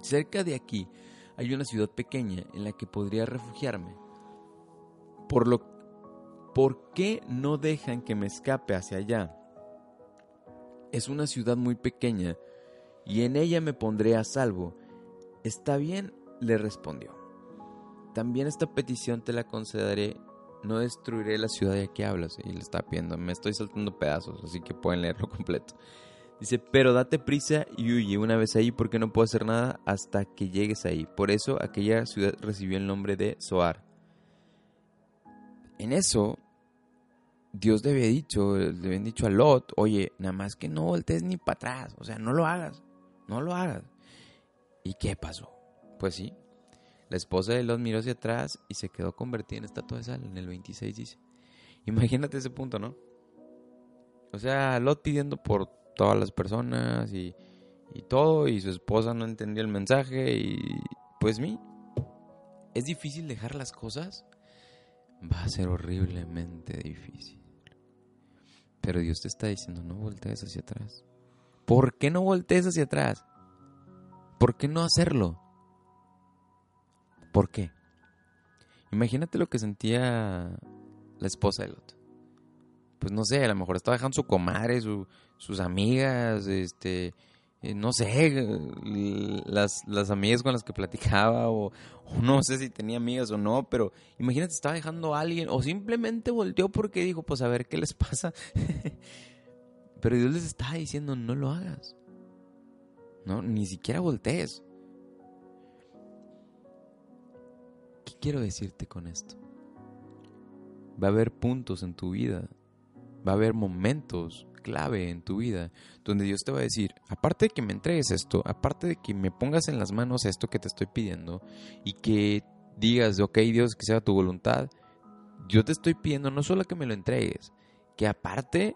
Cerca 0.00 0.44
de 0.44 0.54
aquí 0.54 0.88
hay 1.36 1.52
una 1.52 1.64
ciudad 1.64 1.90
pequeña 1.90 2.44
en 2.54 2.64
la 2.64 2.72
que 2.72 2.86
podría 2.86 3.26
refugiarme. 3.26 3.94
Por 5.28 5.46
lo 5.46 5.77
¿por 6.54 6.92
qué 6.94 7.22
no 7.28 7.56
dejan 7.56 8.02
que 8.02 8.14
me 8.14 8.26
escape 8.26 8.74
hacia 8.74 8.98
allá? 8.98 9.34
Es 10.92 11.08
una 11.08 11.26
ciudad 11.26 11.56
muy 11.56 11.74
pequeña 11.74 12.36
y 13.04 13.22
en 13.22 13.36
ella 13.36 13.60
me 13.60 13.72
pondré 13.72 14.16
a 14.16 14.24
salvo. 14.24 14.76
Está 15.44 15.76
bien, 15.76 16.12
le 16.40 16.58
respondió. 16.58 17.16
También 18.14 18.46
esta 18.46 18.74
petición 18.74 19.22
te 19.22 19.32
la 19.32 19.44
concederé 19.44 20.16
no 20.62 20.78
destruiré 20.78 21.38
la 21.38 21.48
ciudad 21.48 21.74
de 21.74 21.88
que 21.88 22.04
hablas. 22.04 22.38
Y 22.44 22.52
le 22.52 22.60
está 22.60 22.82
pidiendo, 22.82 23.16
me 23.16 23.32
estoy 23.32 23.54
saltando 23.54 23.98
pedazos, 23.98 24.42
así 24.44 24.60
que 24.60 24.74
pueden 24.74 25.02
leerlo 25.02 25.28
completo. 25.28 25.74
Dice, 26.40 26.58
pero 26.58 26.92
date 26.92 27.18
prisa 27.18 27.66
y 27.76 27.92
huye 27.92 28.16
una 28.16 28.36
vez 28.36 28.54
ahí 28.54 28.70
porque 28.70 29.00
no 29.00 29.12
puedo 29.12 29.24
hacer 29.24 29.44
nada 29.44 29.80
hasta 29.84 30.24
que 30.24 30.50
llegues 30.50 30.84
ahí. 30.84 31.06
Por 31.16 31.32
eso 31.32 31.58
aquella 31.60 32.06
ciudad 32.06 32.34
recibió 32.40 32.78
el 32.78 32.86
nombre 32.86 33.16
de 33.16 33.36
Zoar. 33.40 33.87
En 35.78 35.92
eso, 35.92 36.38
Dios 37.52 37.84
le 37.84 37.92
había 37.92 38.06
dicho, 38.06 38.56
le 38.56 38.98
dicho 39.00 39.26
a 39.26 39.30
Lot, 39.30 39.72
oye, 39.76 40.12
nada 40.18 40.32
más 40.32 40.56
que 40.56 40.68
no 40.68 40.84
voltees 40.84 41.22
ni 41.22 41.36
para 41.36 41.54
atrás, 41.54 41.94
o 41.98 42.04
sea, 42.04 42.18
no 42.18 42.32
lo 42.32 42.46
hagas, 42.46 42.82
no 43.28 43.40
lo 43.40 43.54
hagas. 43.54 43.84
¿Y 44.84 44.94
qué 44.94 45.16
pasó? 45.16 45.52
Pues 45.98 46.14
sí, 46.14 46.34
la 47.08 47.16
esposa 47.16 47.54
de 47.54 47.62
Lot 47.62 47.78
miró 47.80 47.98
hacia 47.98 48.12
atrás 48.12 48.58
y 48.68 48.74
se 48.74 48.90
quedó 48.90 49.14
convertida 49.14 49.58
en 49.58 49.64
estatua 49.64 49.98
de 49.98 50.04
sal, 50.04 50.24
en 50.24 50.36
el 50.36 50.46
26 50.46 50.96
dice. 50.96 51.18
Imagínate 51.86 52.38
ese 52.38 52.50
punto, 52.50 52.78
¿no? 52.78 52.94
O 54.32 54.38
sea, 54.38 54.78
Lot 54.78 55.02
pidiendo 55.02 55.36
por 55.36 55.66
todas 55.96 56.18
las 56.18 56.30
personas 56.30 57.12
y, 57.12 57.34
y 57.94 58.02
todo, 58.02 58.46
y 58.46 58.60
su 58.60 58.70
esposa 58.70 59.14
no 59.14 59.24
entendió 59.24 59.62
el 59.62 59.68
mensaje, 59.68 60.36
y 60.36 60.58
pues 61.18 61.40
mí. 61.40 61.58
¿Es 62.74 62.84
difícil 62.84 63.26
dejar 63.26 63.54
las 63.54 63.72
cosas? 63.72 64.26
Va 65.22 65.42
a 65.42 65.48
ser 65.48 65.68
horriblemente 65.68 66.78
difícil. 66.78 67.40
Pero 68.80 69.00
Dios 69.00 69.20
te 69.20 69.28
está 69.28 69.48
diciendo, 69.48 69.82
no 69.82 69.94
voltees 69.96 70.42
hacia 70.42 70.62
atrás. 70.62 71.04
¿Por 71.64 71.98
qué 71.98 72.10
no 72.10 72.22
voltees 72.22 72.66
hacia 72.66 72.84
atrás? 72.84 73.24
¿Por 74.38 74.56
qué 74.56 74.68
no 74.68 74.82
hacerlo? 74.82 75.40
¿Por 77.32 77.50
qué? 77.50 77.70
Imagínate 78.90 79.38
lo 79.38 79.48
que 79.48 79.58
sentía 79.58 80.56
la 81.18 81.26
esposa 81.26 81.64
de 81.64 81.70
Lot. 81.70 81.96
Pues 82.98 83.12
no 83.12 83.24
sé, 83.24 83.44
a 83.44 83.48
lo 83.48 83.54
mejor 83.54 83.76
estaba 83.76 83.96
dejando 83.96 84.14
su 84.14 84.24
comadre, 84.24 84.80
sus 84.80 85.60
amigas, 85.60 86.46
este, 86.46 87.14
eh, 87.62 87.74
no 87.74 87.92
sé, 87.92 88.60
las, 89.46 89.82
las, 89.86 90.10
amigas 90.10 90.42
con 90.42 90.52
las 90.52 90.62
que 90.62 90.72
platicaba, 90.72 91.50
o, 91.50 91.72
no 92.22 92.42
sé 92.42 92.58
si 92.58 92.70
tenía 92.70 92.98
amigas 92.98 93.30
o 93.30 93.38
no, 93.38 93.68
pero 93.68 93.92
imagínate, 94.18 94.54
estaba 94.54 94.74
dejando 94.74 95.14
a 95.14 95.20
alguien, 95.20 95.48
o 95.50 95.62
simplemente 95.62 96.30
volteó 96.30 96.68
porque 96.68 97.02
dijo, 97.04 97.22
pues 97.22 97.42
a 97.42 97.48
ver 97.48 97.66
qué 97.66 97.78
les 97.78 97.94
pasa. 97.94 98.32
pero 100.00 100.16
Dios 100.16 100.32
les 100.32 100.44
estaba 100.44 100.74
diciendo, 100.74 101.16
no 101.16 101.34
lo 101.34 101.50
hagas. 101.50 101.96
No, 103.24 103.42
ni 103.42 103.66
siquiera 103.66 104.00
voltees. 104.00 104.62
quiero 108.20 108.40
decirte 108.40 108.86
con 108.86 109.06
esto? 109.06 109.36
Va 111.02 111.08
a 111.08 111.10
haber 111.10 111.32
puntos 111.32 111.82
en 111.82 111.94
tu 111.94 112.10
vida, 112.10 112.48
va 113.26 113.32
a 113.32 113.34
haber 113.36 113.54
momentos 113.54 114.46
clave 114.58 115.10
en 115.10 115.22
tu 115.22 115.38
vida 115.38 115.70
donde 116.04 116.24
Dios 116.24 116.40
te 116.44 116.52
va 116.52 116.58
a 116.58 116.62
decir, 116.62 116.94
aparte 117.08 117.46
de 117.46 117.50
que 117.50 117.62
me 117.62 117.72
entregues 117.72 118.10
esto, 118.10 118.42
aparte 118.46 118.86
de 118.86 118.96
que 118.96 119.14
me 119.14 119.30
pongas 119.30 119.68
en 119.68 119.78
las 119.78 119.92
manos 119.92 120.24
esto 120.24 120.48
que 120.48 120.58
te 120.58 120.68
estoy 120.68 120.86
pidiendo 120.86 121.42
y 121.84 121.92
que 121.94 122.42
digas, 122.76 123.20
ok 123.20 123.38
Dios, 123.38 123.74
que 123.74 123.84
sea 123.84 124.00
tu 124.00 124.14
voluntad, 124.14 124.68
yo 125.48 125.64
te 125.64 125.72
estoy 125.72 125.94
pidiendo 125.94 126.30
no 126.30 126.42
solo 126.42 126.64
que 126.64 126.74
me 126.74 126.86
lo 126.86 126.94
entregues, 126.94 127.52
que 127.96 128.06
aparte 128.06 128.74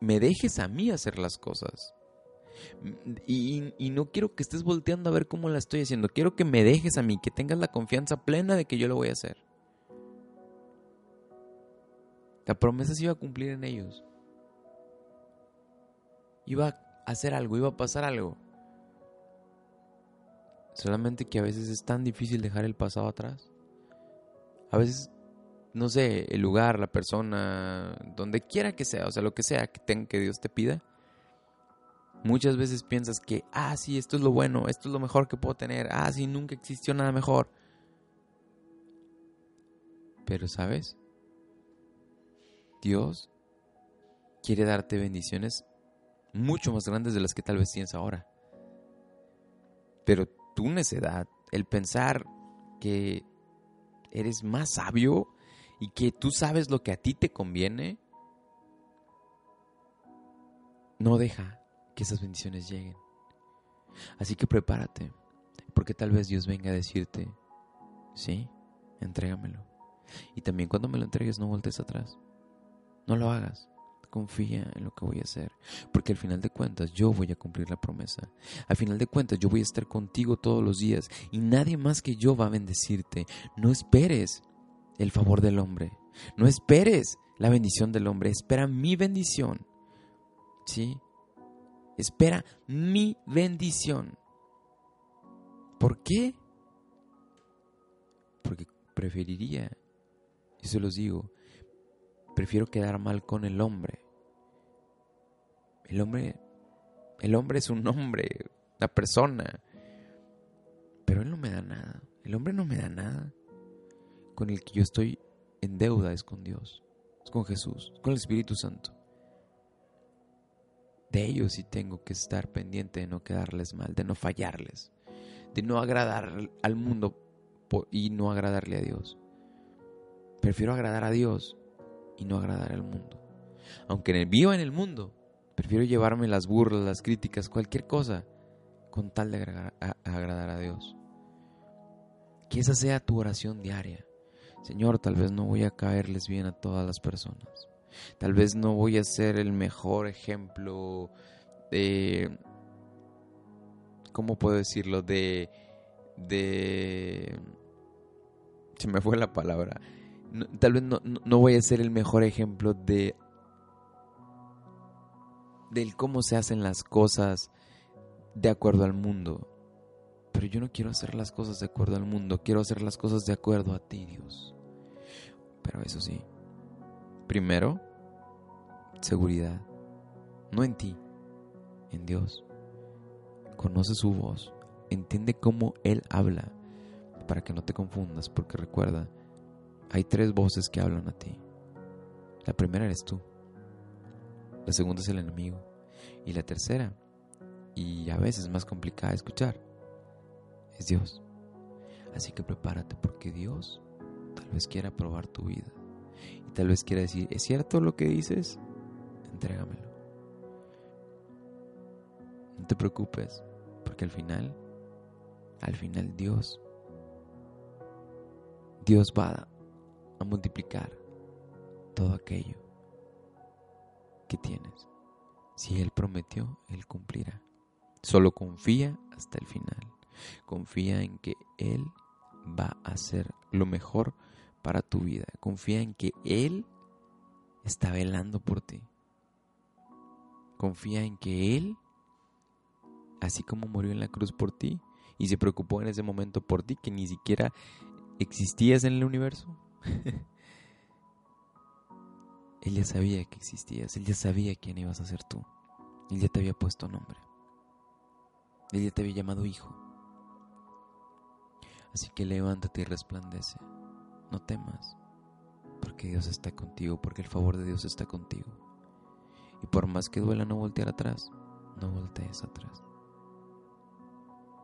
me 0.00 0.20
dejes 0.20 0.58
a 0.58 0.68
mí 0.68 0.90
hacer 0.90 1.18
las 1.18 1.38
cosas. 1.38 1.94
Y, 3.26 3.72
no 3.90 4.10
quiero 4.10 4.34
que 4.34 4.42
estés 4.42 4.62
volteando 4.62 5.10
a 5.10 5.12
ver 5.12 5.28
cómo 5.28 5.48
la 5.48 5.58
estoy 5.58 5.82
haciendo. 5.82 6.08
Quiero 6.08 6.36
que 6.36 6.44
me 6.44 6.64
dejes 6.64 6.96
a 6.96 7.02
mí, 7.02 7.18
que 7.22 7.30
tengas 7.30 7.58
la 7.58 7.68
confianza 7.68 8.24
plena 8.24 8.56
de 8.56 8.64
que 8.64 8.78
yo 8.78 8.88
lo 8.88 8.96
voy 8.96 9.08
a 9.08 9.12
hacer. 9.12 9.36
La 12.46 12.54
promesa 12.54 12.94
se 12.94 13.04
iba 13.04 13.12
a 13.12 13.16
cumplir 13.16 13.50
en 13.50 13.64
ellos. 13.64 14.04
Iba 16.46 16.68
a 16.68 17.10
hacer 17.10 17.34
algo, 17.34 17.56
iba 17.56 17.68
a 17.68 17.76
pasar 17.76 18.04
algo. 18.04 18.36
Solamente 20.74 21.26
que 21.26 21.38
a 21.38 21.42
veces 21.42 21.68
es 21.68 21.84
tan 21.84 22.04
difícil 22.04 22.40
dejar 22.40 22.64
el 22.64 22.74
pasado 22.74 23.08
atrás. 23.08 23.50
A 24.70 24.78
veces, 24.78 25.10
no 25.74 25.88
sé, 25.88 26.26
el 26.34 26.40
lugar, 26.40 26.78
la 26.78 26.86
persona, 26.86 27.98
donde 28.16 28.42
quiera 28.42 28.72
que 28.72 28.84
sea, 28.84 29.06
o 29.06 29.12
sea, 29.12 29.22
lo 29.22 29.34
que 29.34 29.42
sea 29.42 29.66
que, 29.66 29.80
tenga, 29.80 30.06
que 30.06 30.20
Dios 30.20 30.40
te 30.40 30.48
pida 30.48 30.82
Muchas 32.26 32.56
veces 32.56 32.82
piensas 32.82 33.20
que, 33.20 33.44
ah, 33.52 33.76
sí, 33.76 33.98
esto 33.98 34.16
es 34.16 34.22
lo 34.22 34.32
bueno, 34.32 34.66
esto 34.66 34.88
es 34.88 34.92
lo 34.92 34.98
mejor 34.98 35.28
que 35.28 35.36
puedo 35.36 35.54
tener, 35.54 35.88
ah, 35.92 36.10
sí, 36.10 36.26
nunca 36.26 36.56
existió 36.56 36.92
nada 36.92 37.12
mejor. 37.12 37.48
Pero, 40.24 40.48
¿sabes? 40.48 40.96
Dios 42.82 43.30
quiere 44.42 44.64
darte 44.64 44.98
bendiciones 44.98 45.64
mucho 46.42 46.72
más 46.72 46.86
grandes 46.88 47.14
de 47.14 47.20
las 47.20 47.34
que 47.34 47.42
tal 47.42 47.58
vez 47.58 47.72
tienes 47.72 47.94
ahora. 47.94 48.26
Pero 50.04 50.26
tu 50.54 50.68
necedad, 50.68 51.28
el 51.52 51.64
pensar 51.64 52.24
que 52.80 53.24
eres 54.10 54.42
más 54.44 54.74
sabio 54.74 55.28
y 55.80 55.90
que 55.90 56.12
tú 56.12 56.30
sabes 56.30 56.70
lo 56.70 56.82
que 56.82 56.92
a 56.92 56.96
ti 56.96 57.14
te 57.14 57.30
conviene, 57.30 57.98
no 60.98 61.18
deja 61.18 61.60
que 61.94 62.04
esas 62.04 62.20
bendiciones 62.20 62.68
lleguen. 62.68 62.96
Así 64.18 64.34
que 64.34 64.46
prepárate, 64.46 65.12
porque 65.74 65.94
tal 65.94 66.10
vez 66.10 66.28
Dios 66.28 66.46
venga 66.46 66.70
a 66.70 66.74
decirte, 66.74 67.30
sí, 68.14 68.48
entrégamelo. 69.00 69.64
Y 70.34 70.42
también 70.42 70.68
cuando 70.68 70.88
me 70.88 70.98
lo 70.98 71.04
entregues 71.04 71.38
no 71.38 71.46
voltees 71.46 71.80
atrás. 71.80 72.18
No 73.06 73.16
lo 73.16 73.30
hagas. 73.30 73.68
Confía 74.06 74.70
en 74.74 74.84
lo 74.84 74.94
que 74.94 75.04
voy 75.04 75.18
a 75.18 75.24
hacer, 75.24 75.52
porque 75.92 76.12
al 76.12 76.18
final 76.18 76.40
de 76.40 76.50
cuentas 76.50 76.92
yo 76.92 77.12
voy 77.12 77.30
a 77.32 77.36
cumplir 77.36 77.68
la 77.68 77.80
promesa. 77.80 78.30
Al 78.68 78.76
final 78.76 78.98
de 78.98 79.06
cuentas 79.06 79.38
yo 79.38 79.48
voy 79.48 79.60
a 79.60 79.64
estar 79.64 79.86
contigo 79.86 80.36
todos 80.36 80.62
los 80.62 80.78
días 80.78 81.08
y 81.30 81.38
nadie 81.38 81.76
más 81.76 82.02
que 82.02 82.16
yo 82.16 82.36
va 82.36 82.46
a 82.46 82.50
bendecirte. 82.50 83.26
No 83.56 83.70
esperes 83.70 84.42
el 84.98 85.10
favor 85.10 85.40
del 85.40 85.58
hombre. 85.58 85.92
No 86.36 86.46
esperes 86.46 87.18
la 87.38 87.50
bendición 87.50 87.92
del 87.92 88.06
hombre. 88.06 88.30
Espera 88.30 88.66
mi 88.66 88.96
bendición. 88.96 89.66
¿Sí? 90.66 90.96
espera 91.96 92.44
mi 92.66 93.16
bendición. 93.26 94.18
¿Por 95.78 96.02
qué? 96.02 96.34
Porque 98.42 98.66
preferiría, 98.94 99.70
y 100.62 100.68
se 100.68 100.80
los 100.80 100.94
digo, 100.94 101.30
prefiero 102.36 102.66
quedar 102.66 103.00
mal 103.00 103.26
con 103.26 103.44
el 103.44 103.60
hombre. 103.60 103.98
El 105.86 106.00
hombre, 106.00 106.36
el 107.18 107.34
hombre 107.34 107.58
es 107.58 107.68
un 107.68 107.84
hombre, 107.88 108.28
la 108.78 108.86
persona, 108.86 109.60
pero 111.04 111.22
él 111.22 111.30
no 111.30 111.36
me 111.36 111.50
da 111.50 111.62
nada. 111.62 112.00
El 112.22 112.36
hombre 112.36 112.52
no 112.52 112.64
me 112.64 112.76
da 112.76 112.88
nada. 112.88 113.32
Con 114.36 114.50
el 114.50 114.62
que 114.62 114.74
yo 114.74 114.82
estoy 114.84 115.18
en 115.60 115.78
deuda 115.78 116.12
es 116.12 116.22
con 116.22 116.44
Dios, 116.44 116.84
es 117.24 117.30
con 117.32 117.44
Jesús, 117.44 117.92
con 118.02 118.12
el 118.12 118.18
Espíritu 118.18 118.54
Santo 118.54 118.96
de 121.16 121.24
ellos 121.24 121.54
sí 121.54 121.64
tengo 121.64 122.04
que 122.04 122.12
estar 122.12 122.48
pendiente 122.52 123.00
de 123.00 123.06
no 123.06 123.22
quedarles 123.22 123.72
mal, 123.72 123.94
de 123.94 124.04
no 124.04 124.14
fallarles, 124.14 124.92
de 125.54 125.62
no 125.62 125.78
agradar 125.78 126.50
al 126.62 126.76
mundo 126.76 127.18
y 127.90 128.10
no 128.10 128.30
agradarle 128.30 128.76
a 128.76 128.80
Dios. 128.80 129.16
Prefiero 130.42 130.74
agradar 130.74 131.04
a 131.04 131.10
Dios 131.10 131.56
y 132.18 132.24
no 132.24 132.38
agradar 132.38 132.72
al 132.72 132.82
mundo. 132.82 133.20
Aunque 133.88 134.24
viva 134.24 134.54
en 134.54 134.60
el 134.60 134.72
mundo, 134.72 135.14
prefiero 135.54 135.84
llevarme 135.84 136.28
las 136.28 136.46
burlas, 136.46 136.84
las 136.84 137.02
críticas, 137.02 137.48
cualquier 137.48 137.86
cosa, 137.86 138.24
con 138.90 139.10
tal 139.10 139.30
de 139.30 139.42
agradar 140.04 140.50
a 140.50 140.58
Dios. 140.58 140.96
Que 142.48 142.60
esa 142.60 142.74
sea 142.74 143.00
tu 143.00 143.18
oración 143.18 143.60
diaria. 143.60 144.04
Señor, 144.62 144.98
tal 144.98 145.14
vez 145.14 145.30
no 145.30 145.44
voy 145.44 145.64
a 145.64 145.70
caerles 145.70 146.26
bien 146.28 146.46
a 146.46 146.52
todas 146.52 146.84
las 146.84 146.98
personas 146.98 147.68
Tal 148.18 148.32
vez 148.32 148.54
no 148.54 148.74
voy 148.74 148.98
a 148.98 149.04
ser 149.04 149.38
el 149.38 149.52
mejor 149.52 150.06
ejemplo 150.06 151.10
de 151.70 152.38
¿cómo 154.12 154.38
puedo 154.38 154.56
decirlo? 154.56 155.02
De, 155.02 155.50
de, 156.16 157.38
se 158.78 158.88
me 158.88 159.00
fue 159.00 159.16
la 159.16 159.32
palabra. 159.32 159.80
Tal 160.58 160.72
vez 160.74 160.82
no, 160.82 161.00
no 161.02 161.38
voy 161.38 161.54
a 161.54 161.62
ser 161.62 161.80
el 161.80 161.90
mejor 161.90 162.24
ejemplo 162.24 162.74
de 162.74 163.14
del 165.70 165.96
cómo 165.96 166.22
se 166.22 166.36
hacen 166.36 166.62
las 166.62 166.84
cosas 166.84 167.50
de 168.34 168.48
acuerdo 168.48 168.84
al 168.84 168.92
mundo. 168.92 169.48
Pero 170.32 170.46
yo 170.46 170.60
no 170.60 170.70
quiero 170.70 170.90
hacer 170.90 171.14
las 171.14 171.32
cosas 171.32 171.60
de 171.60 171.66
acuerdo 171.66 171.96
al 171.96 172.04
mundo, 172.04 172.42
quiero 172.42 172.60
hacer 172.60 172.82
las 172.82 172.96
cosas 172.96 173.24
de 173.24 173.32
acuerdo 173.32 173.74
a 173.74 173.78
ti, 173.78 174.04
Dios. 174.04 174.54
Pero 175.62 175.82
eso 175.82 176.00
sí, 176.00 176.20
primero, 177.26 177.80
seguridad. 179.00 179.60
No 180.52 180.62
en 180.62 180.74
ti, 180.74 180.96
en 181.90 182.06
Dios. 182.06 182.44
Conoce 183.56 183.94
su 183.94 184.12
voz, 184.12 184.52
entiende 184.90 185.34
cómo 185.34 185.74
Él 185.82 186.02
habla, 186.10 186.52
para 187.26 187.42
que 187.42 187.52
no 187.52 187.64
te 187.64 187.72
confundas, 187.72 188.28
porque 188.28 188.58
recuerda, 188.58 189.08
hay 189.90 190.04
tres 190.04 190.32
voces 190.32 190.68
que 190.68 190.80
hablan 190.80 191.08
a 191.08 191.12
ti. 191.12 191.38
La 192.44 192.52
primera 192.52 192.84
eres 192.84 193.04
tú. 193.04 193.20
La 194.66 194.72
segunda 194.72 195.02
es 195.02 195.08
el 195.08 195.18
enemigo. 195.18 195.60
Y 196.24 196.32
la 196.32 196.42
tercera, 196.42 196.92
y 197.74 198.10
a 198.10 198.16
veces 198.16 198.48
más 198.48 198.64
complicada 198.64 199.10
de 199.10 199.16
escuchar, 199.16 199.60
es 200.78 200.86
Dios. 200.86 201.22
Así 202.14 202.32
que 202.32 202.42
prepárate 202.42 202.96
porque 202.96 203.30
Dios 203.30 203.80
tal 204.34 204.48
vez 204.50 204.66
quiera 204.66 204.90
probar 204.90 205.26
tu 205.26 205.44
vida. 205.44 205.72
Y 206.46 206.50
tal 206.50 206.68
vez 206.68 206.82
quiera 206.82 207.02
decir, 207.02 207.28
¿es 207.30 207.42
cierto 207.42 207.80
lo 207.80 207.94
que 207.94 208.06
dices? 208.06 208.58
Entrégamelo. 209.32 209.86
No 212.58 212.66
te 212.66 212.74
preocupes, 212.74 213.42
porque 213.84 214.04
al 214.04 214.10
final, 214.10 214.56
al 215.60 215.76
final 215.76 216.16
Dios, 216.16 216.60
Dios 218.84 219.12
va 219.16 219.46
a 220.18 220.24
multiplicar 220.24 220.90
todo 221.94 222.14
aquello 222.14 222.56
que 224.28 224.36
tienes. 224.36 224.88
Si 225.54 225.80
Él 225.80 225.90
prometió, 225.90 226.58
Él 226.68 226.86
cumplirá. 226.86 227.40
Solo 228.02 228.32
confía 228.32 228.98
hasta 229.16 229.38
el 229.38 229.46
final. 229.46 229.92
Confía 230.44 231.02
en 231.02 231.18
que 231.18 231.34
Él 231.58 231.84
va 232.58 232.76
a 232.84 232.92
hacer 232.92 233.34
lo 233.50 233.66
mejor 233.66 234.14
para 234.62 234.82
tu 234.82 235.00
vida. 235.00 235.24
Confía 235.40 235.80
en 235.80 235.94
que 235.94 236.12
Él 236.24 236.66
está 237.64 237.90
velando 237.90 238.40
por 238.40 238.60
ti. 238.60 238.82
Confía 240.56 241.02
en 241.02 241.16
que 241.16 241.56
Él, 241.56 241.76
así 243.20 243.42
como 243.42 243.66
murió 243.66 243.90
en 243.90 244.00
la 244.00 244.08
cruz 244.08 244.32
por 244.32 244.52
ti 244.52 244.80
y 245.18 245.28
se 245.28 245.38
preocupó 245.38 245.82
en 245.82 245.88
ese 245.88 246.02
momento 246.02 246.40
por 246.40 246.62
ti, 246.62 246.76
que 246.76 246.90
ni 246.90 247.06
siquiera 247.06 247.52
existías 248.18 248.84
en 248.84 248.94
el 248.94 249.04
universo, 249.04 249.48
Él 252.62 252.74
ya 252.74 252.84
sabía 252.84 253.24
que 253.24 253.36
existías, 253.36 253.96
Él 253.96 254.04
ya 254.04 254.14
sabía 254.14 254.56
quién 254.56 254.78
ibas 254.78 255.00
a 255.00 255.04
ser 255.04 255.22
tú. 255.24 255.44
Él 256.10 256.20
ya 256.20 256.28
te 256.28 256.40
había 256.40 256.54
puesto 256.54 256.88
nombre. 256.88 257.16
Él 258.72 258.84
ya 258.84 258.90
te 258.90 259.02
había 259.02 259.14
llamado 259.14 259.46
hijo. 259.46 259.74
Así 261.94 262.10
que 262.10 262.26
levántate 262.26 262.82
y 262.82 262.84
resplandece. 262.84 263.58
No 264.30 264.40
temas, 264.40 264.96
porque 265.80 266.08
Dios 266.08 266.26
está 266.26 266.50
contigo, 266.50 267.00
porque 267.00 267.22
el 267.22 267.28
favor 267.28 267.56
de 267.56 267.64
Dios 267.64 267.84
está 267.84 268.06
contigo. 268.06 268.50
Y 269.62 269.66
por 269.66 269.86
más 269.86 270.10
que 270.10 270.20
duela 270.20 270.44
no 270.44 270.56
voltear 270.56 270.88
atrás, 270.88 271.30
no 271.80 271.90
voltees 271.90 272.42
atrás. 272.42 272.82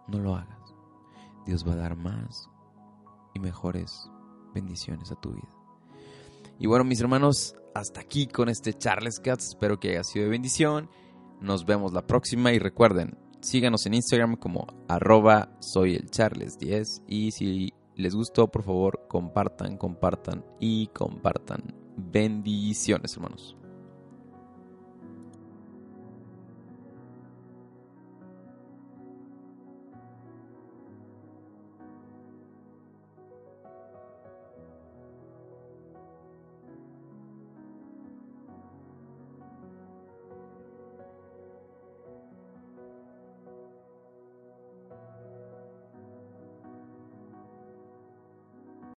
No 0.09 0.19
lo 0.19 0.37
hagas. 0.37 0.75
Dios 1.47 1.67
va 1.67 1.73
a 1.73 1.77
dar 1.77 1.97
más 1.97 2.51
y 3.35 3.41
mejores 3.41 4.11
bendiciones 4.53 5.11
a 5.11 5.17
tu 5.17 5.33
vida. 5.33 5.49
Y 6.59 6.67
bueno, 6.67 6.85
mis 6.85 7.01
hermanos, 7.01 7.57
hasta 7.75 8.01
aquí 8.01 8.27
con 8.27 8.49
este 8.49 8.75
Charles 8.75 9.21
Cats. 9.21 9.49
Espero 9.49 9.81
que 9.81 9.91
haya 9.91 10.05
sido 10.05 10.25
de 10.25 10.31
bendición. 10.31 10.89
Nos 11.41 11.65
vemos 11.67 11.93
la 11.93 12.07
próxima 12.07 12.53
y 12.53 12.59
recuerden, 12.59 13.19
síganos 13.41 13.87
en 13.87 13.95
Instagram 13.95 14.37
como 14.37 14.67
arroba 14.89 15.57
soy 15.61 15.97
el 15.97 16.11
Charles 16.11 16.59
10 16.59 17.03
y 17.09 17.33
si 17.33 17.73
les 17.97 18.15
gustó, 18.15 18.49
por 18.49 18.63
favor, 18.63 19.07
compartan, 19.09 19.77
compartan 19.77 20.45
y 20.61 20.87
compartan. 20.89 21.75
Bendiciones, 21.97 23.15
hermanos. 23.17 23.57